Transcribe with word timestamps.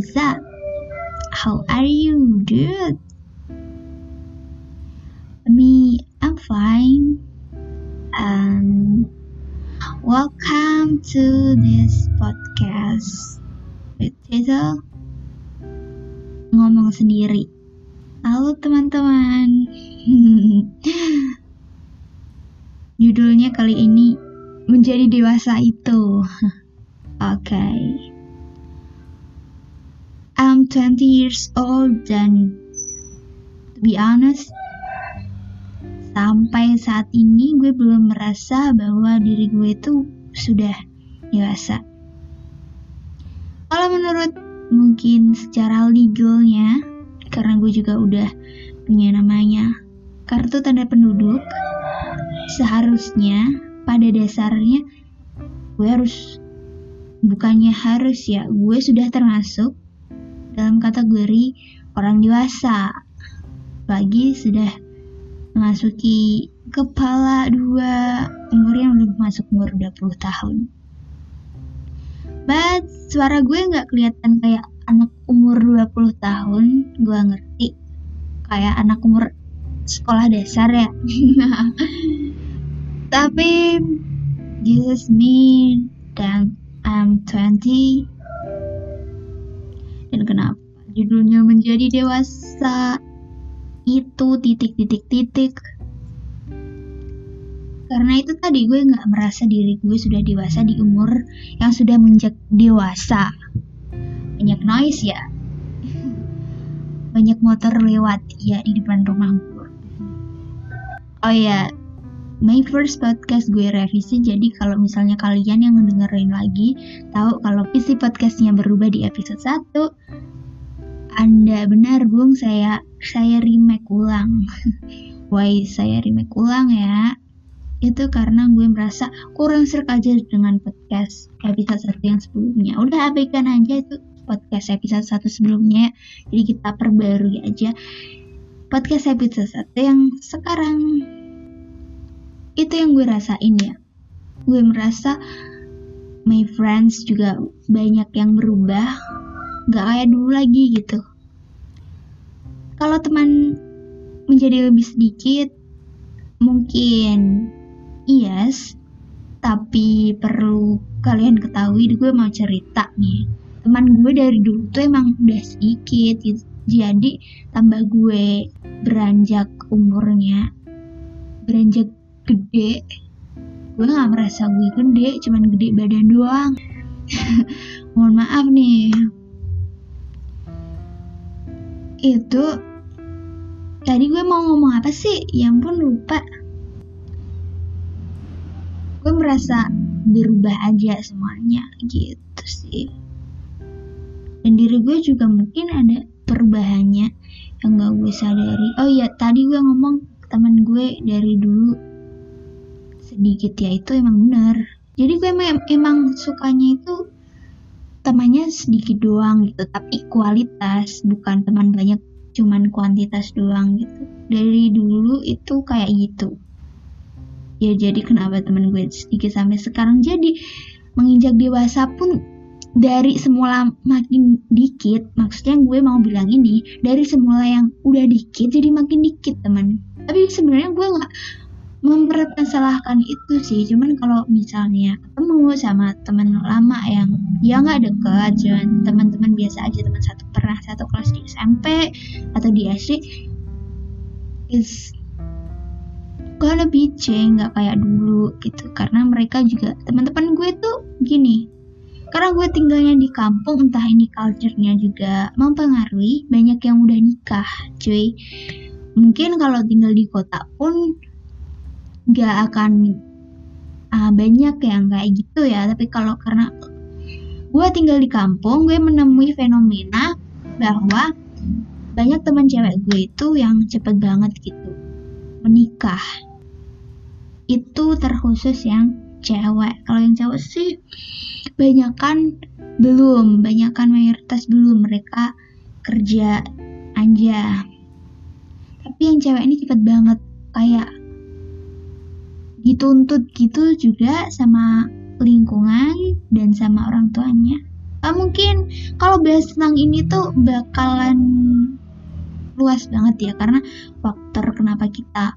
what's 0.00 0.16
up? 0.16 0.40
How 1.30 1.60
are 1.68 1.84
you, 1.84 2.40
dude? 2.48 2.96
Me, 5.44 6.00
I'm 6.24 6.40
fine. 6.40 7.20
And 8.16 9.12
welcome 10.00 11.04
to 11.04 11.52
this 11.60 12.08
podcast 12.16 13.44
with 14.00 14.16
title 14.24 14.80
Ngomong 16.56 16.96
Sendiri. 16.96 17.44
Halo 18.24 18.56
teman-teman. 18.56 19.68
Judulnya 23.04 23.52
kali 23.52 23.76
ini 23.76 24.16
menjadi 24.64 25.12
dewasa 25.12 25.60
itu. 25.60 26.24
Oke. 27.20 27.52
Okay. 27.60 28.09
I'm 30.70 30.94
20 30.94 31.02
years 31.02 31.50
old 31.58 32.06
dan 32.06 32.54
to 33.74 33.78
be 33.82 33.98
honest 33.98 34.54
sampai 36.14 36.78
saat 36.78 37.10
ini 37.10 37.58
gue 37.58 37.74
belum 37.74 38.14
merasa 38.14 38.70
bahwa 38.70 39.18
diri 39.18 39.50
gue 39.50 39.74
itu 39.74 40.06
sudah 40.30 40.70
dewasa. 41.34 41.82
Kalau 43.66 43.88
menurut 43.90 44.30
mungkin 44.70 45.34
secara 45.34 45.90
legalnya, 45.90 46.86
karena 47.34 47.58
gue 47.58 47.70
juga 47.74 47.98
udah 47.98 48.30
punya 48.86 49.10
namanya 49.10 49.74
kartu 50.30 50.62
tanda 50.62 50.86
penduduk, 50.86 51.42
seharusnya 52.62 53.42
pada 53.82 54.06
dasarnya 54.06 54.86
gue 55.74 55.88
harus 55.90 56.38
bukannya 57.26 57.74
harus 57.74 58.30
ya 58.30 58.46
gue 58.46 58.78
sudah 58.78 59.10
termasuk 59.10 59.79
dalam 60.60 60.76
kategori 60.76 61.56
orang 61.96 62.20
dewasa. 62.20 62.92
Lagi 63.88 64.36
sudah 64.36 64.68
memasuki 65.56 66.52
kepala 66.68 67.48
dua 67.48 68.28
umur 68.52 68.74
yang 68.76 68.92
belum 69.00 69.16
masuk 69.16 69.48
umur 69.48 69.72
20 69.72 70.20
tahun. 70.20 70.68
But 72.44 72.84
suara 73.08 73.40
gue 73.40 73.56
nggak 73.56 73.88
kelihatan 73.88 74.44
kayak 74.44 74.68
anak 74.84 75.08
umur 75.24 75.56
20 75.56 76.12
tahun 76.20 76.64
gue 77.00 77.18
ngerti. 77.32 77.68
Kayak 78.52 78.74
anak 78.84 79.00
umur 79.00 79.32
sekolah 79.88 80.28
dasar 80.28 80.68
ya. 80.68 80.92
Tapi 83.16 83.80
Jesus 84.60 85.08
me 85.08 85.88
dan 86.12 86.52
I'm 86.84 87.24
20 87.24 88.19
dan 90.10 90.22
kenapa? 90.26 90.58
Judulnya 90.90 91.46
menjadi 91.46 91.86
dewasa. 91.90 92.98
Itu 93.86 94.38
titik-titik-titik. 94.42 95.56
Karena 97.90 98.12
itu 98.22 98.38
tadi 98.38 98.70
gue 98.70 98.86
nggak 98.86 99.06
merasa 99.10 99.50
diri 99.50 99.82
gue 99.82 99.98
sudah 99.98 100.22
dewasa 100.22 100.62
di 100.62 100.78
umur 100.78 101.10
yang 101.58 101.74
sudah 101.74 101.98
menjak 101.98 102.38
dewasa. 102.50 103.34
Banyak 104.38 104.60
noise 104.62 105.02
ya. 105.02 105.26
Banyak 107.10 107.42
motor 107.42 107.74
lewat 107.82 108.22
ya 108.38 108.62
di 108.62 108.78
depan 108.78 109.02
rumahku 109.02 109.60
oh 111.20 111.34
ya 111.34 111.68
my 112.40 112.64
first 112.72 113.04
podcast 113.04 113.52
gue 113.52 113.68
revisi. 113.68 114.16
Jadi 114.24 114.56
kalau 114.56 114.80
misalnya 114.80 115.14
kalian 115.20 115.60
yang 115.60 115.76
ngedengerin 115.76 116.32
lagi 116.32 116.72
tahu 117.12 117.36
kalau 117.44 117.68
isi 117.76 117.92
podcastnya 117.92 118.56
berubah 118.56 118.88
di 118.88 119.04
episode 119.04 119.40
1 119.44 119.76
anda 121.20 121.68
benar 121.68 122.08
bung 122.08 122.32
saya 122.32 122.80
saya 123.04 123.44
remake 123.44 123.84
ulang. 123.92 124.48
Why 125.32 125.68
saya 125.68 126.00
remake 126.00 126.32
ulang 126.32 126.72
ya? 126.72 127.12
Itu 127.84 128.08
karena 128.08 128.48
gue 128.48 128.66
merasa 128.72 129.12
kurang 129.36 129.68
serak 129.68 129.92
aja 130.00 130.16
dengan 130.32 130.56
podcast 130.64 131.28
episode 131.44 131.92
1 131.92 132.08
yang 132.08 132.20
sebelumnya. 132.24 132.72
Udah 132.80 133.12
abaikan 133.12 133.44
aja 133.48 133.84
itu 133.84 134.00
podcast 134.24 134.72
episode 134.72 135.04
1 135.04 135.28
sebelumnya. 135.28 135.92
Jadi 136.32 136.56
kita 136.56 136.72
perbarui 136.80 137.44
aja 137.44 137.76
podcast 138.72 139.10
episode 139.12 139.50
1 139.76 139.76
yang 139.76 140.08
sekarang 140.24 141.04
itu 142.58 142.72
yang 142.74 142.96
gue 142.96 143.06
rasain 143.06 143.54
ya. 143.60 143.74
Gue 144.46 144.60
merasa 144.64 145.20
my 146.26 146.42
friends 146.56 147.04
juga 147.06 147.38
banyak 147.70 148.08
yang 148.16 148.34
berubah. 148.34 148.98
Gak 149.70 149.84
kayak 149.86 150.08
dulu 150.10 150.28
lagi 150.34 150.74
gitu. 150.74 150.98
Kalau 152.80 152.96
teman 152.98 153.54
menjadi 154.26 154.72
lebih 154.72 154.86
sedikit 154.86 155.52
mungkin 156.40 157.52
yes 158.08 158.72
tapi 159.44 160.16
perlu 160.16 160.80
kalian 161.04 161.36
ketahui 161.36 161.92
gue 161.92 162.10
mau 162.12 162.32
cerita 162.32 162.88
nih. 162.96 163.28
Teman 163.60 164.00
gue 164.00 164.12
dari 164.16 164.40
dulu 164.40 164.72
tuh 164.72 164.88
emang 164.88 165.12
udah 165.20 165.42
sedikit 165.44 166.24
gitu. 166.24 166.42
Jadi 166.70 167.20
tambah 167.52 167.88
gue 167.88 168.48
beranjak 168.86 169.48
umurnya 169.68 170.54
beranjak 171.50 171.90
gede. 172.30 172.86
Gue 173.74 173.86
gak 173.90 174.10
merasa 174.14 174.46
gue 174.46 174.70
gede 174.78 175.18
cuman 175.26 175.50
gede 175.50 175.68
badan 175.74 176.06
doang. 176.06 176.52
Mohon 177.98 178.12
maaf 178.22 178.46
nih. 178.46 178.94
Itu 182.00 182.44
tadi 183.82 184.04
gue 184.06 184.22
mau 184.22 184.46
ngomong 184.46 184.78
apa 184.78 184.94
sih? 184.94 185.26
Ya 185.34 185.50
ampun 185.50 185.74
lupa. 185.82 186.22
Gue 189.02 189.12
merasa 189.16 189.66
berubah 190.06 190.54
aja 190.70 191.02
semuanya 191.02 191.66
gitu 191.90 192.44
sih. 192.46 192.86
Dan 194.40 194.56
diri 194.56 194.78
gue 194.80 194.96
juga 195.02 195.26
mungkin 195.26 195.66
ada 195.72 195.98
perubahannya 196.30 197.10
yang 197.60 197.70
gak 197.76 197.92
gue 197.98 198.12
sadari. 198.14 198.68
Oh 198.78 198.88
iya 198.88 199.10
tadi 199.18 199.50
gue 199.50 199.60
ngomong 199.60 200.04
teman 200.30 200.62
gue 200.62 201.02
dari 201.02 201.34
dulu 201.36 201.89
sedikit 203.10 203.58
ya 203.58 203.70
itu 203.74 203.90
emang 203.98 204.30
benar. 204.30 204.56
Jadi 204.94 205.12
gue 205.18 205.28
emang, 205.34 205.58
emang 205.66 205.98
sukanya 206.14 206.78
itu 206.78 206.94
temannya 208.00 208.48
sedikit 208.48 208.96
doang 209.02 209.44
gitu 209.44 209.68
tapi 209.68 210.08
kualitas 210.08 211.04
bukan 211.04 211.44
teman 211.44 211.74
banyak 211.74 212.00
cuman 212.32 212.70
kuantitas 212.70 213.34
doang 213.34 213.82
gitu. 213.82 214.06
Dari 214.30 214.70
dulu 214.70 215.26
itu 215.26 215.66
kayak 215.66 215.90
gitu. 215.90 216.38
Ya 217.60 217.74
jadi 217.74 218.00
kenapa 218.00 218.40
teman 218.40 218.70
gue 218.70 218.86
sedikit 218.88 219.34
sampai 219.34 219.58
sekarang. 219.58 220.00
Jadi 220.00 220.38
menginjak 220.94 221.34
dewasa 221.36 221.90
pun 221.98 222.22
dari 222.70 223.18
semula 223.18 223.66
makin 223.82 224.38
dikit 224.46 225.10
maksudnya 225.18 225.58
gue 225.58 225.78
mau 225.82 225.98
bilang 225.98 226.30
ini 226.30 226.62
dari 226.86 227.02
semula 227.02 227.42
yang 227.42 227.74
udah 227.82 228.06
dikit 228.06 228.54
jadi 228.54 228.70
makin 228.70 229.02
dikit 229.02 229.42
teman. 229.42 229.82
Tapi 230.06 230.30
sebenarnya 230.30 230.70
gue 230.70 230.86
nggak 230.86 231.10
mempermasalahkan 231.80 233.00
itu 233.04 233.34
sih. 233.40 233.64
Cuman 233.68 233.96
kalau 233.96 234.28
misalnya 234.28 234.96
ketemu 235.00 235.56
sama 235.56 235.96
teman 236.04 236.36
lama 236.40 236.78
yang 236.88 237.16
ya 237.40 237.60
nggak 237.60 237.88
deket 237.88 238.32
cuman 238.44 238.84
teman-teman 238.84 239.32
biasa 239.32 239.68
aja 239.68 239.80
teman 239.80 240.02
satu 240.04 240.22
pernah 240.36 240.58
satu 240.64 240.84
kelas 240.92 241.10
di 241.16 241.20
SMP 241.24 241.66
atau 242.36 242.48
di 242.52 242.68
SD 242.68 242.90
is 244.52 244.92
gonna 246.36 246.68
be 246.68 246.92
change 247.00 247.40
nggak 247.40 247.52
kayak 247.56 247.76
dulu 247.80 248.36
gitu. 248.44 248.68
Karena 248.76 249.08
mereka 249.08 249.40
juga 249.44 249.72
teman-teman 249.88 250.36
gue 250.36 250.50
tuh 250.60 250.84
gini 251.04 251.48
karena 252.10 252.34
gue 252.34 252.46
tinggalnya 252.50 252.94
di 252.98 253.08
kampung 253.14 253.70
entah 253.70 253.86
ini 253.86 254.10
culture-nya 254.10 254.74
juga 254.82 255.30
mempengaruhi 255.38 256.26
banyak 256.26 256.58
yang 256.58 256.82
udah 256.82 256.98
nikah 256.98 257.50
cuy. 257.78 258.18
Mungkin 258.98 259.38
kalau 259.38 259.62
tinggal 259.62 259.94
di 259.94 260.10
kota 260.10 260.42
pun 260.58 260.98
gak 262.14 262.50
akan 262.50 263.00
uh, 263.94 264.10
banyak 264.14 264.56
yang 264.62 264.90
kayak 264.90 265.10
gitu 265.14 265.42
ya. 265.46 265.66
Tapi 265.70 265.86
kalau 265.90 266.14
karena 266.18 266.50
gue 267.50 267.66
tinggal 267.74 267.98
di 267.98 268.06
kampung 268.06 268.70
gue 268.70 268.78
menemui 268.78 269.34
fenomena 269.34 270.14
bahwa 270.62 271.10
banyak 271.98 272.20
teman 272.22 272.46
cewek 272.46 272.78
gue 272.86 272.98
itu 273.10 273.26
yang 273.34 273.66
cepet 273.66 273.98
banget 273.98 274.32
gitu 274.38 274.70
menikah. 275.42 276.02
Itu 277.50 277.98
terkhusus 277.98 278.62
yang 278.62 278.94
cewek. 279.24 279.82
Kalau 279.84 280.00
yang 280.00 280.14
cewek 280.14 280.38
sih 280.38 280.78
banyak 281.58 281.92
kan 281.98 282.38
belum 282.80 283.44
banyak 283.44 283.74
kan 283.74 283.90
mayoritas 283.90 284.46
belum 284.46 284.86
mereka 284.86 285.34
kerja 285.82 286.46
aja. 286.94 287.42
Tapi 288.86 289.00
yang 289.00 289.18
cewek 289.18 289.42
ini 289.44 289.54
cepet 289.60 289.80
banget 289.82 290.18
kayak 290.54 290.99
dituntut 292.64 293.28
gitu 293.32 293.74
juga 293.76 294.28
sama 294.32 294.88
lingkungan 295.20 296.16
dan 296.32 296.52
sama 296.56 296.88
orang 296.88 297.12
tuanya. 297.12 297.60
Uh, 298.00 298.16
mungkin 298.16 298.72
kalau 298.96 299.20
bahas 299.20 299.52
tentang 299.52 299.76
ini 299.76 300.00
tuh 300.08 300.32
bakalan 300.32 301.18
luas 302.56 302.88
banget 302.88 303.28
ya 303.28 303.32
karena 303.36 303.60
faktor 304.00 304.52
kenapa 304.56 304.88
kita 304.88 305.36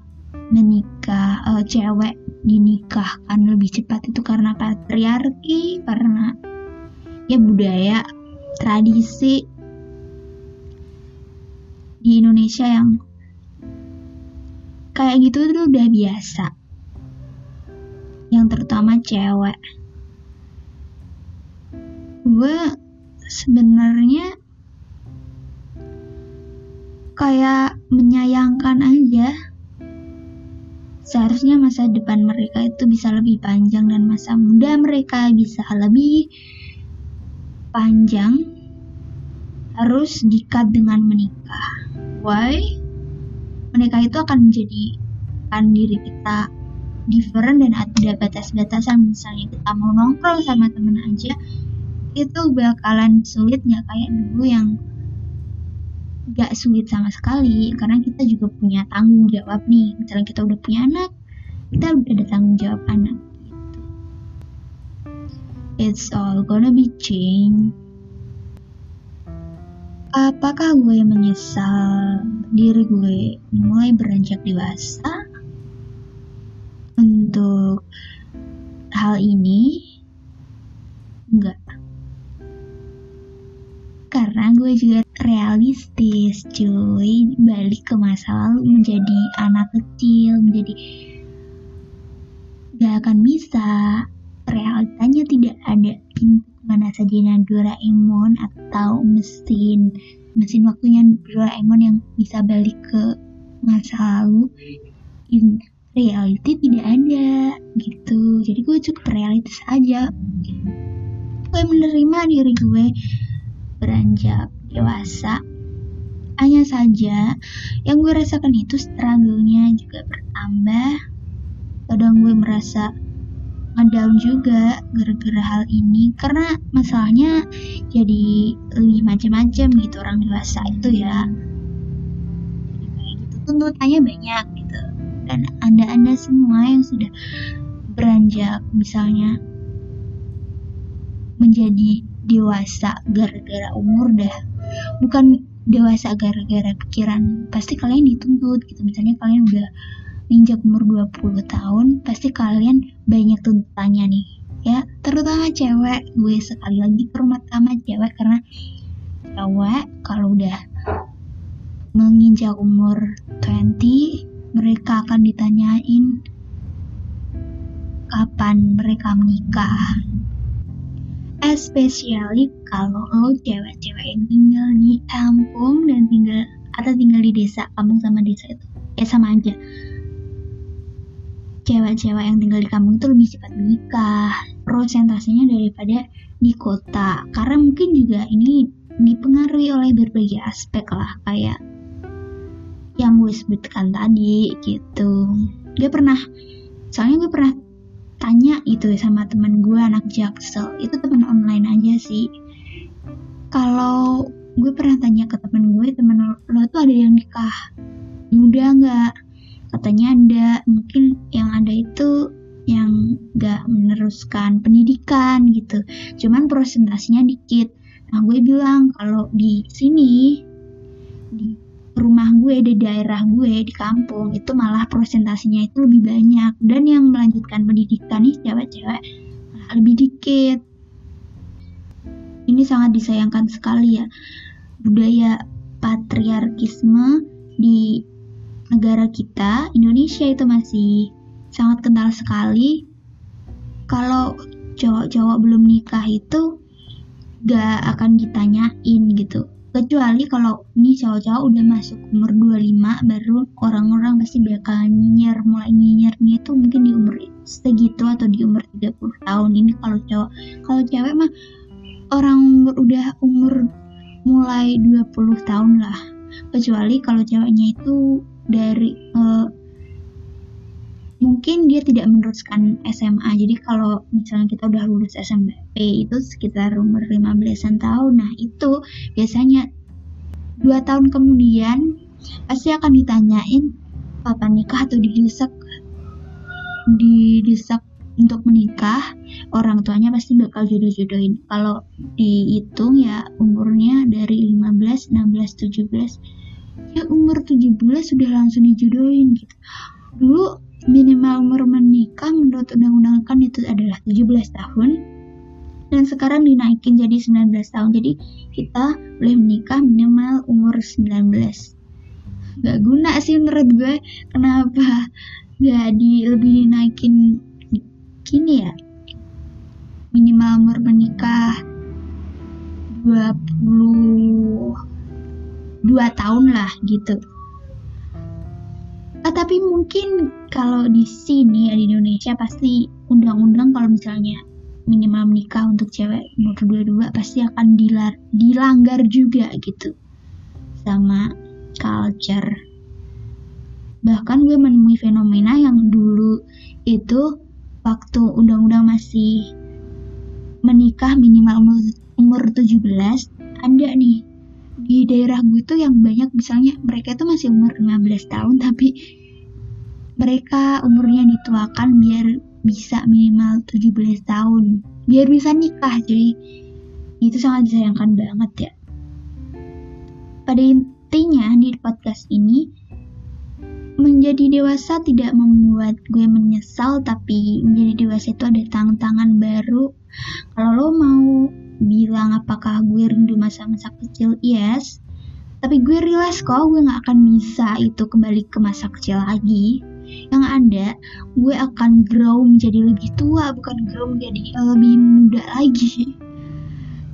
menikah 0.52 1.44
uh, 1.44 1.64
cewek 1.64 2.16
dinikahkan 2.44 3.40
lebih 3.44 3.80
cepat 3.80 4.04
itu 4.08 4.20
karena 4.20 4.52
patriarki 4.56 5.80
karena 5.84 6.36
ya 7.28 7.38
budaya 7.40 8.04
tradisi 8.60 9.48
di 12.04 12.20
Indonesia 12.20 12.68
yang 12.68 13.00
kayak 14.92 15.24
gitu 15.24 15.52
tuh 15.52 15.64
udah 15.68 15.86
biasa 15.88 16.63
yang 18.34 18.50
terutama 18.50 18.98
cewek. 18.98 19.54
Gue 22.26 22.58
sebenarnya 23.30 24.34
kayak 27.14 27.78
menyayangkan 27.94 28.82
aja. 28.82 29.30
Seharusnya 31.04 31.60
masa 31.60 31.86
depan 31.86 32.26
mereka 32.26 32.64
itu 32.64 32.90
bisa 32.90 33.12
lebih 33.12 33.38
panjang 33.38 33.86
dan 33.86 34.08
masa 34.08 34.34
muda 34.34 34.74
mereka 34.80 35.30
bisa 35.30 35.62
lebih 35.78 36.26
panjang. 37.70 38.34
Harus 39.74 40.22
dikat 40.26 40.70
dengan 40.70 41.02
menikah. 41.02 41.70
Why? 42.22 42.62
Menikah 43.74 44.06
itu 44.06 44.16
akan 44.22 44.48
menjadikan 44.48 45.64
diri 45.74 45.98
kita 45.98 46.63
different 47.10 47.62
dan 47.64 47.72
ada 47.76 48.10
batas-batasan. 48.18 49.12
Misalnya 49.12 49.52
kita 49.52 49.70
mau 49.76 49.92
nongkrong 49.92 50.44
sama 50.44 50.70
temen 50.72 50.96
aja 51.00 51.32
itu 52.14 52.40
bakalan 52.54 53.26
sulit 53.26 53.60
nggak 53.66 53.84
kayak 53.90 54.10
dulu 54.14 54.44
yang 54.46 54.66
gak 56.34 56.56
sulit 56.56 56.88
sama 56.88 57.12
sekali. 57.12 57.74
Karena 57.76 58.00
kita 58.00 58.24
juga 58.24 58.48
punya 58.48 58.88
tanggung 58.88 59.28
jawab 59.28 59.64
nih. 59.68 59.98
Misalnya 60.00 60.26
kita 60.26 60.40
udah 60.46 60.58
punya 60.60 60.80
anak 60.88 61.10
kita 61.74 61.90
udah 61.90 62.12
ada 62.14 62.24
tanggung 62.30 62.54
jawab 62.54 62.82
anak 62.86 63.18
gitu. 63.42 63.80
It's 65.82 66.14
all 66.14 66.46
gonna 66.46 66.70
be 66.70 66.86
change 67.02 67.74
apakah 70.14 70.78
gue 70.78 71.02
menyesal 71.02 72.22
diri 72.54 72.86
gue 72.86 73.42
mulai 73.50 73.90
beranjak 73.90 74.46
dewasa 74.46 75.23
untuk 76.98 77.82
hal 78.94 79.18
ini 79.18 79.82
enggak. 81.34 81.58
Karena 84.14 84.54
gue 84.54 84.78
juga 84.78 85.02
realistis 85.26 86.46
cuy. 86.54 87.34
Balik 87.34 87.90
ke 87.90 87.94
masa 87.98 88.30
lalu 88.30 88.78
menjadi 88.78 89.18
anak 89.42 89.66
kecil 89.74 90.38
menjadi 90.38 90.74
gak 92.78 92.94
akan 93.02 93.18
bisa. 93.26 93.70
Realitanya 94.46 95.22
tidak 95.26 95.56
ada. 95.66 95.92
Mana 96.64 96.88
saja 96.94 97.36
Doraemon 97.44 98.38
atau 98.40 99.02
mesin 99.04 99.92
mesin 100.38 100.62
waktunya 100.64 101.02
Doraemon 101.26 101.80
yang 101.82 101.96
bisa 102.14 102.38
balik 102.46 102.78
ke 102.86 103.18
masa 103.66 104.22
lalu. 104.22 104.46
In 105.34 105.58
reality 105.94 106.58
tidak 106.58 106.86
ada 106.86 107.58
gitu 107.78 108.42
jadi 108.42 108.60
gue 108.66 108.76
cukup 108.90 109.04
realistis 109.14 109.58
aja 109.70 110.10
gue 111.54 111.62
menerima 111.70 112.18
diri 112.26 112.52
gue 112.58 112.86
beranjak 113.78 114.50
dewasa. 114.72 115.38
Hanya 116.42 116.66
saja 116.66 117.38
yang 117.86 118.02
gue 118.02 118.10
rasakan 118.10 118.50
itu 118.50 118.74
struggle-nya 118.74 119.70
juga 119.78 120.02
bertambah. 120.08 120.92
Kadang 121.86 122.26
gue 122.26 122.34
merasa 122.34 122.90
ngedown 123.78 124.18
juga 124.18 124.82
gara-gara 124.82 125.42
hal 125.42 125.62
ini 125.70 126.14
karena 126.18 126.58
masalahnya 126.70 127.42
jadi 127.90 128.54
lebih 128.74 129.02
macam-macam 129.02 129.66
gitu 129.82 129.96
orang 129.98 130.22
dewasa 130.22 130.62
itu 130.70 131.02
ya 131.02 131.26
jadi 132.78 133.10
gitu 133.18 133.36
tuntutannya 133.50 133.98
banyak 133.98 134.46
dan 135.26 135.48
anda-anda 135.64 136.14
semua 136.16 136.68
yang 136.68 136.84
sudah 136.84 137.10
beranjak 137.94 138.60
misalnya 138.74 139.38
menjadi 141.38 142.02
dewasa 142.24 143.04
gara-gara 143.10 143.68
umur 143.76 144.10
dah. 144.16 144.34
Bukan 145.04 145.44
dewasa 145.64 146.16
gara-gara 146.16 146.72
pikiran 146.86 147.48
pasti 147.48 147.76
kalian 147.76 148.08
dituntut 148.08 148.64
gitu. 148.68 148.80
Misalnya 148.84 149.16
kalian 149.20 149.44
udah 149.48 149.68
menginjak 150.28 150.60
umur 150.64 150.82
20 151.12 151.44
tahun 151.44 151.86
pasti 152.02 152.32
kalian 152.32 152.80
banyak 153.04 153.38
tuntutannya 153.44 154.04
nih. 154.08 154.26
Ya 154.64 154.88
terutama 155.04 155.52
cewek. 155.52 156.16
Gue 156.16 156.40
sekali 156.40 156.80
lagi 156.80 157.04
terutama 157.12 157.70
cewek 157.84 158.12
karena 158.16 158.38
cewek 159.36 159.84
kalau 160.00 160.32
udah 160.32 160.58
menginjak 161.94 162.56
umur 162.58 163.14
20 163.44 164.33
mereka 164.54 165.02
akan 165.02 165.20
ditanyain 165.26 166.22
kapan 168.14 168.78
mereka 168.78 169.18
menikah. 169.18 169.98
Especially 171.42 172.48
kalau 172.70 173.02
lo 173.10 173.34
cewek-cewek 173.42 174.06
yang 174.06 174.24
tinggal 174.30 174.68
di 174.78 175.02
kampung 175.10 175.90
dan 175.90 176.06
tinggal 176.06 176.46
atau 176.78 176.94
tinggal 176.94 177.20
di 177.20 177.34
desa 177.34 177.66
kampung 177.74 177.98
sama 177.98 178.22
desa 178.22 178.54
itu. 178.54 178.64
Ya 178.94 179.04
sama 179.04 179.34
aja. 179.34 179.52
Cewek-cewek 181.66 182.24
yang 182.24 182.38
tinggal 182.38 182.60
di 182.62 182.70
kampung 182.70 183.02
itu 183.02 183.06
lebih 183.10 183.28
cepat 183.34 183.50
menikah. 183.58 184.32
Prosentasenya 184.62 185.50
daripada 185.50 186.06
di 186.38 186.52
kota. 186.54 187.26
Karena 187.34 187.56
mungkin 187.58 187.88
juga 187.98 188.22
ini 188.30 188.70
dipengaruhi 188.94 189.74
oleh 189.74 189.90
berbagai 189.90 190.38
aspek 190.46 190.86
lah. 190.94 191.18
Kayak 191.26 191.58
yang 193.00 193.18
gue 193.18 193.32
sebutkan 193.34 193.90
tadi 193.90 194.54
gitu. 194.62 195.34
Gue 195.74 195.88
pernah 195.90 196.16
soalnya 196.94 197.26
gue 197.26 197.30
pernah 197.30 197.52
tanya 198.22 198.62
itu 198.64 198.94
sama 198.94 199.26
teman 199.26 199.60
gue 199.60 199.76
anak 199.78 200.06
jaksel. 200.08 200.72
Itu 200.78 200.96
teman 201.02 201.26
online 201.26 201.66
aja 201.68 201.94
sih. 201.98 202.30
Kalau 203.50 204.26
gue 204.54 204.72
pernah 204.72 204.98
tanya 205.02 205.26
ke 205.26 205.36
temen 205.42 205.74
gue 205.74 205.90
temen 205.94 206.18
lo, 206.22 206.62
tuh 206.70 206.86
ada 206.86 206.94
yang 206.94 207.18
nikah 207.18 207.56
muda 208.30 208.74
nggak? 208.74 209.12
Katanya 209.74 210.06
ada. 210.14 210.48
Mungkin 210.70 211.18
yang 211.34 211.50
ada 211.50 211.72
itu 211.74 212.30
yang 212.64 213.20
gak 213.36 213.68
meneruskan 213.68 214.64
pendidikan 214.64 215.44
gitu. 215.52 215.84
Cuman 216.16 216.48
presentasinya 216.48 217.20
dikit. 217.28 217.68
Nah 218.08 218.24
gue 218.24 218.40
bilang 218.40 218.94
kalau 218.96 219.28
di 219.36 219.66
sini 219.68 220.40
rumah 222.04 222.28
gue 222.36 222.60
di 222.60 222.76
daerah 222.76 223.24
gue 223.24 223.64
di 223.64 223.72
kampung 223.72 224.36
itu 224.36 224.52
malah 224.52 224.84
presentasinya 224.84 225.64
itu 225.64 225.88
lebih 225.88 226.04
banyak. 226.04 226.52
Dan 226.60 226.84
yang 226.84 227.08
melanjutkan 227.08 227.64
pendidikan 227.64 228.20
nih 228.20 228.36
cewek-cewek 228.44 229.00
lebih 229.72 229.94
dikit. 229.96 230.58
Ini 232.44 232.62
sangat 232.68 232.92
disayangkan 232.92 233.48
sekali 233.48 234.04
ya. 234.04 234.06
Budaya 234.84 235.40
patriarkisme 235.80 237.24
di 237.56 238.04
negara 238.68 239.08
kita 239.08 239.72
Indonesia 239.72 240.28
itu 240.28 240.44
masih 240.44 241.08
sangat 241.48 241.88
kental 241.88 242.12
sekali. 242.12 242.84
Kalau 243.88 244.36
cowok-cowok 244.76 245.36
belum 245.40 245.64
nikah 245.64 246.04
itu 246.04 246.60
gak 247.48 247.96
akan 247.96 248.16
ditanyain 248.20 249.02
gitu 249.16 249.53
kecuali 249.74 250.22
kalau 250.30 250.62
ini 250.78 250.94
cowok-cowok 250.94 251.42
udah 251.50 251.64
masuk 251.66 251.98
umur 252.14 252.30
25 252.30 253.10
baru 253.10 253.38
orang-orang 253.58 254.22
pasti 254.22 254.38
bakal 254.38 254.86
nyinyir 254.86 255.42
mulai 255.42 255.74
nyinyirnya 255.74 256.38
itu 256.38 256.50
mungkin 256.54 256.80
di 256.86 256.92
umur 256.94 257.18
segitu 257.42 258.06
atau 258.06 258.30
di 258.30 258.46
umur 258.46 258.62
30 258.78 259.26
tahun. 259.26 259.50
Ini 259.50 259.72
kalau 259.82 259.98
cowok 260.06 260.30
kalau 260.62 260.82
cewek 260.86 261.14
mah 261.18 261.30
orang 262.14 262.70
udah 262.70 263.06
umur 263.18 263.66
mulai 264.22 264.78
20 264.78 265.42
tahun 265.42 265.82
lah. 265.82 265.98
Kecuali 266.54 267.02
kalau 267.02 267.26
ceweknya 267.26 267.74
itu 267.74 268.22
dari 268.46 268.94
uh, 269.18 269.50
mungkin 271.24 271.72
dia 271.72 271.80
tidak 271.80 272.04
meneruskan 272.04 272.76
SMA 272.84 273.30
jadi 273.40 273.56
kalau 273.64 274.04
misalnya 274.12 274.52
kita 274.52 274.68
udah 274.68 274.84
lulus 274.84 275.16
SMP 275.16 275.56
itu 275.80 276.20
sekitar 276.20 276.76
umur 276.76 277.00
15an 277.08 277.80
tahun 277.80 278.12
nah 278.20 278.30
itu 278.36 278.84
biasanya 279.16 279.72
dua 280.60 280.84
tahun 280.84 281.08
kemudian 281.08 282.04
pasti 282.44 282.70
akan 282.76 282.92
ditanyain 282.92 283.64
kapan 284.24 284.50
nikah 284.56 284.88
atau 284.88 284.96
didesak? 284.96 285.52
Didesak 286.96 287.84
untuk 288.14 288.46
menikah 288.48 289.12
orang 289.52 289.84
tuanya 289.84 290.08
pasti 290.14 290.32
bakal 290.38 290.64
jodoh-jodohin. 290.64 291.44
Kalau 291.50 291.84
dihitung 292.16 292.96
ya 292.96 293.28
umurnya 293.36 294.08
dari 294.08 294.54
15 294.56 295.12
16 295.12 295.68
17 295.92 296.96
ya 296.96 297.02
umur 297.10 297.42
17 297.44 297.76
sudah 298.00 298.30
langsung 298.32 298.64
dijodohin 298.64 299.36
gitu. 299.36 299.56
Dulu 300.16 300.44
minimal 300.84 301.40
umur 301.40 301.64
menikah 301.64 302.28
menurut 302.32 302.68
undang-undang 302.72 303.24
kan 303.24 303.40
itu 303.40 303.64
adalah 303.64 303.98
17 304.04 304.56
tahun. 304.56 304.90
Dan 305.92 306.02
sekarang 306.08 306.42
dinaikin 306.48 306.98
jadi 306.98 307.16
19 307.20 307.54
tahun. 307.70 307.90
Jadi 307.94 308.12
kita 308.56 308.98
boleh 309.20 309.36
menikah 309.36 309.78
minimal 309.78 310.42
umur 310.50 310.76
19 310.80 311.74
gak 312.62 312.78
guna 312.86 313.18
sih 313.18 313.40
menurut 313.40 313.68
gue. 313.74 313.94
Kenapa 314.30 315.10
gak 315.58 315.88
di 315.98 316.28
lebih 316.28 316.68
dinaikin 316.68 317.40
gini 318.22 318.62
ya? 318.62 318.72
Minimal 320.14 320.50
umur 320.62 320.78
menikah 320.78 321.58
22 323.04 324.72
tahun 326.14 326.44
lah 326.54 326.70
gitu 326.86 327.18
ah, 329.24 329.32
tapi 329.32 329.56
mungkin 329.56 330.30
kalau 330.52 330.84
di 330.86 331.08
sini 331.08 331.72
ya 331.72 331.74
di 331.74 331.88
Indonesia 331.88 332.36
pasti 332.36 332.84
undang-undang 333.08 333.72
kalau 333.72 333.88
misalnya 333.96 334.36
minimal 334.84 335.32
menikah 335.32 335.64
untuk 335.64 335.88
cewek 335.88 336.28
umur 336.36 336.56
22 336.60 337.08
pasti 337.16 337.40
akan 337.40 337.80
dilar 337.80 338.12
dilanggar 338.36 339.00
juga 339.08 339.48
gitu. 339.64 339.96
Sama 340.84 341.32
culture. 341.80 342.52
Bahkan 344.04 344.38
gue 344.44 344.60
menemui 344.60 345.00
fenomena 345.00 345.56
yang 345.56 345.88
dulu 345.88 346.44
itu 346.84 347.40
waktu 347.80 348.20
undang-undang 348.20 348.92
masih 348.92 349.40
menikah 350.60 351.16
minimal 351.16 351.64
umur, 351.64 351.80
umur 352.20 352.42
17 352.52 352.84
ada 353.64 353.88
nih 353.96 354.20
di 354.82 355.06
daerah 355.06 355.38
gue 355.44 355.62
tuh 355.62 355.78
yang 355.78 356.02
banyak 356.02 356.34
misalnya 356.34 356.74
mereka 356.82 357.14
tuh 357.14 357.30
masih 357.30 357.54
umur 357.54 357.70
15 357.78 358.32
tahun 358.32 358.54
tapi 358.58 358.88
mereka 360.18 360.82
umurnya 360.82 361.26
dituakan 361.26 362.02
biar 362.02 362.26
bisa 362.66 363.02
minimal 363.06 363.62
17 363.70 364.24
tahun 364.26 364.94
biar 365.04 365.26
bisa 365.28 365.52
nikah 365.52 366.00
cuy. 366.04 366.32
Itu 367.20 367.36
sangat 367.40 367.70
disayangkan 367.70 368.16
banget 368.16 368.50
ya. 368.68 368.72
Pada 370.44 370.60
intinya 370.60 371.56
di 371.56 371.72
podcast 371.80 372.28
ini 372.28 372.68
menjadi 373.94 374.60
dewasa 374.60 375.00
tidak 375.06 375.32
membuat 375.32 375.96
gue 376.10 376.26
menyesal 376.26 377.00
tapi 377.06 377.62
menjadi 377.62 378.04
dewasa 378.04 378.34
itu 378.34 378.44
ada 378.44 378.62
tantangan 378.68 379.40
baru. 379.40 379.94
Kalau 380.52 380.70
lo 380.74 380.88
mau 380.92 381.24
bilang 381.82 382.36
apakah 382.36 382.82
gue 382.86 383.10
rindu 383.10 383.34
masa-masa 383.34 383.90
kecil 384.02 384.38
yes. 384.44 385.00
Tapi 385.64 385.80
gue 385.80 385.96
realize 385.96 386.44
kok 386.44 386.68
gue 386.68 386.84
gak 386.84 387.08
akan 387.08 387.18
bisa 387.24 387.80
itu 387.80 388.04
kembali 388.04 388.44
ke 388.52 388.60
masa 388.60 388.92
kecil 388.92 389.16
lagi. 389.16 389.80
Yang 390.28 390.44
ada 390.44 390.86
gue 391.40 391.54
akan 391.56 392.04
grow 392.04 392.44
menjadi 392.44 392.84
lebih 392.84 393.08
tua 393.16 393.56
bukan 393.56 393.88
grow 393.88 394.12
menjadi 394.12 394.52
lebih 394.60 394.94
muda 395.00 395.42
lagi. 395.56 396.14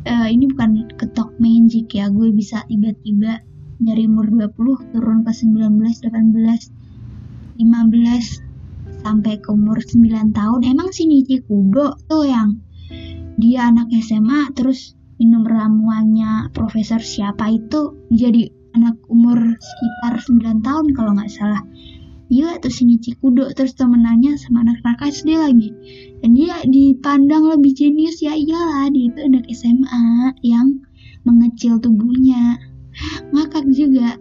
Uh, 0.09 0.26
ini 0.26 0.49
bukan 0.50 0.88
ketok 0.97 1.31
magic 1.38 1.93
ya 1.93 2.09
gue 2.09 2.33
bisa 2.33 2.64
tiba-tiba 2.67 3.45
dari 3.81 4.05
umur 4.05 4.29
20 4.29 4.93
turun 4.93 5.25
ke 5.25 5.33
19, 5.33 5.76
18, 5.79 6.11
15 7.61 8.50
sampai 9.00 9.35
ke 9.40 9.49
umur 9.49 9.81
9 9.81 10.37
tahun. 10.37 10.61
Emang 10.69 10.93
si 10.93 11.09
Nichi 11.09 11.40
Kudo 11.45 11.97
tuh 12.09 12.29
yang 12.29 12.61
dia 13.40 13.73
anak 13.73 13.88
SMA 14.04 14.52
terus 14.52 14.94
minum 15.16 15.42
ramuannya 15.44 16.52
profesor 16.52 17.00
siapa 17.00 17.49
itu 17.49 17.97
jadi 18.12 18.52
anak 18.76 18.97
umur 19.11 19.37
sekitar 19.59 20.14
9 20.23 20.62
tahun 20.62 20.87
kalau 20.94 21.16
nggak 21.16 21.32
salah. 21.32 21.64
Gila 22.30 22.62
tuh 22.62 22.70
sini 22.70 22.94
Cikudo 23.02 23.50
terus 23.59 23.75
temenannya 23.75 24.38
sama 24.38 24.62
anak-anak 24.62 25.11
SD 25.11 25.35
lagi. 25.35 25.75
Dan 26.23 26.38
dia 26.38 26.62
dipandang 26.62 27.50
lebih 27.50 27.75
jenius 27.75 28.23
ya 28.23 28.38
iyalah 28.38 28.87
dia 28.94 29.11
itu 29.11 29.18
anak 29.18 29.44
SMA 29.50 30.38
yang 30.47 30.78
mengecil 31.26 31.82
tubuhnya. 31.82 32.54
Ngakak 33.35 33.66
juga. 33.75 34.14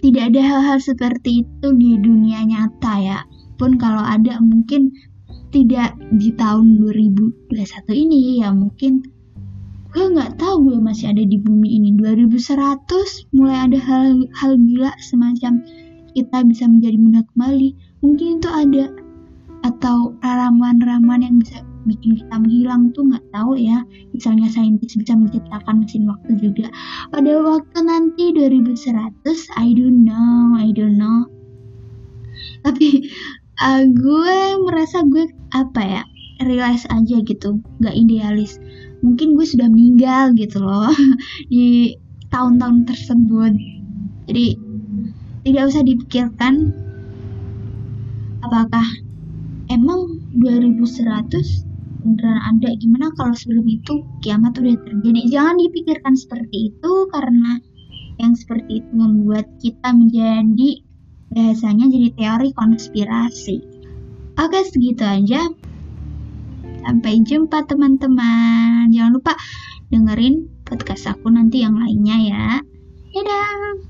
Tidak 0.00 0.22
ada 0.30 0.40
hal-hal 0.42 0.78
seperti 0.78 1.42
itu 1.42 1.68
di 1.74 1.98
dunia 1.98 2.46
nyata 2.46 2.94
ya. 3.02 3.18
Pun 3.58 3.74
kalau 3.74 4.06
ada 4.06 4.38
mungkin 4.38 4.94
tidak 5.50 5.98
di 6.14 6.30
tahun 6.34 6.78
2021 6.78 7.50
ini 7.90 8.42
ya 8.42 8.54
mungkin 8.54 9.02
gue 9.90 10.06
nggak 10.06 10.38
tahu 10.38 10.70
gue 10.70 10.78
masih 10.78 11.10
ada 11.10 11.22
di 11.26 11.34
bumi 11.34 11.82
ini. 11.82 11.90
2100 11.98 13.34
mulai 13.34 13.66
ada 13.66 13.78
hal 13.82 14.22
hal 14.38 14.54
gila 14.54 14.94
semacam 15.02 15.66
kita 16.14 16.38
bisa 16.46 16.64
menjadi 16.70 16.98
muda 16.98 17.20
kembali. 17.34 17.74
Mungkin 18.06 18.38
itu 18.38 18.48
ada 18.48 18.84
atau 19.66 20.14
ramuan-ramuan 20.22 21.20
yang 21.26 21.36
bisa 21.42 21.60
bikin 21.84 22.22
kita 22.22 22.34
menghilang 22.38 22.94
tuh 22.94 23.10
nggak 23.10 23.26
tahu 23.34 23.58
ya. 23.58 23.82
Misalnya 24.14 24.46
saintis 24.46 24.94
bisa 24.94 25.18
menciptakan 25.18 25.82
mesin 25.82 26.06
waktu 26.06 26.38
juga. 26.38 26.70
Pada 27.10 27.32
waktu 27.42 27.78
nanti 27.82 28.30
2100 28.30 29.26
I 29.58 29.74
don't 29.74 30.06
know 30.06 30.54
I 30.54 30.70
don't 30.70 30.94
know. 30.94 31.26
Tapi 32.62 33.10
uh, 33.60 33.84
gue 33.84 34.38
merasa 34.64 35.04
gue 35.04 35.28
apa 35.52 35.80
ya 35.84 36.02
realize 36.40 36.88
aja 36.88 37.20
gitu 37.20 37.60
nggak 37.84 37.96
idealis. 37.96 38.56
Mungkin 39.04 39.36
gue 39.36 39.46
sudah 39.46 39.68
meninggal 39.68 40.32
gitu 40.36 40.60
loh 40.60 40.92
di 41.52 41.96
tahun-tahun 42.32 42.88
tersebut. 42.88 43.52
Jadi 44.28 44.46
tidak 45.44 45.62
usah 45.72 45.82
dipikirkan 45.84 46.72
apakah 48.40 48.84
emang 49.68 50.20
2100 50.40 51.68
beneran 52.00 52.40
ada 52.40 52.72
gimana 52.80 53.12
kalau 53.12 53.36
sebelum 53.36 53.68
itu 53.68 54.00
kiamat 54.24 54.56
udah 54.56 54.76
terjadi. 54.80 55.20
Jangan 55.28 55.60
dipikirkan 55.60 56.14
seperti 56.16 56.72
itu 56.72 56.92
karena 57.12 57.60
yang 58.20 58.36
seperti 58.36 58.84
itu 58.84 58.92
membuat 58.92 59.48
kita 59.60 59.92
menjadi 59.92 60.84
bahasanya 61.30 61.86
jadi 61.86 62.08
teori 62.14 62.50
konspirasi. 62.54 63.58
Oke 64.38 64.60
segitu 64.66 65.06
aja. 65.06 65.46
Sampai 66.80 67.22
jumpa 67.22 67.66
teman-teman. 67.68 68.90
Jangan 68.90 69.12
lupa 69.14 69.34
dengerin 69.90 70.48
podcast 70.64 71.10
aku 71.10 71.30
nanti 71.30 71.62
yang 71.62 71.76
lainnya 71.76 72.16
ya. 72.18 72.46
Dadah 73.10 73.89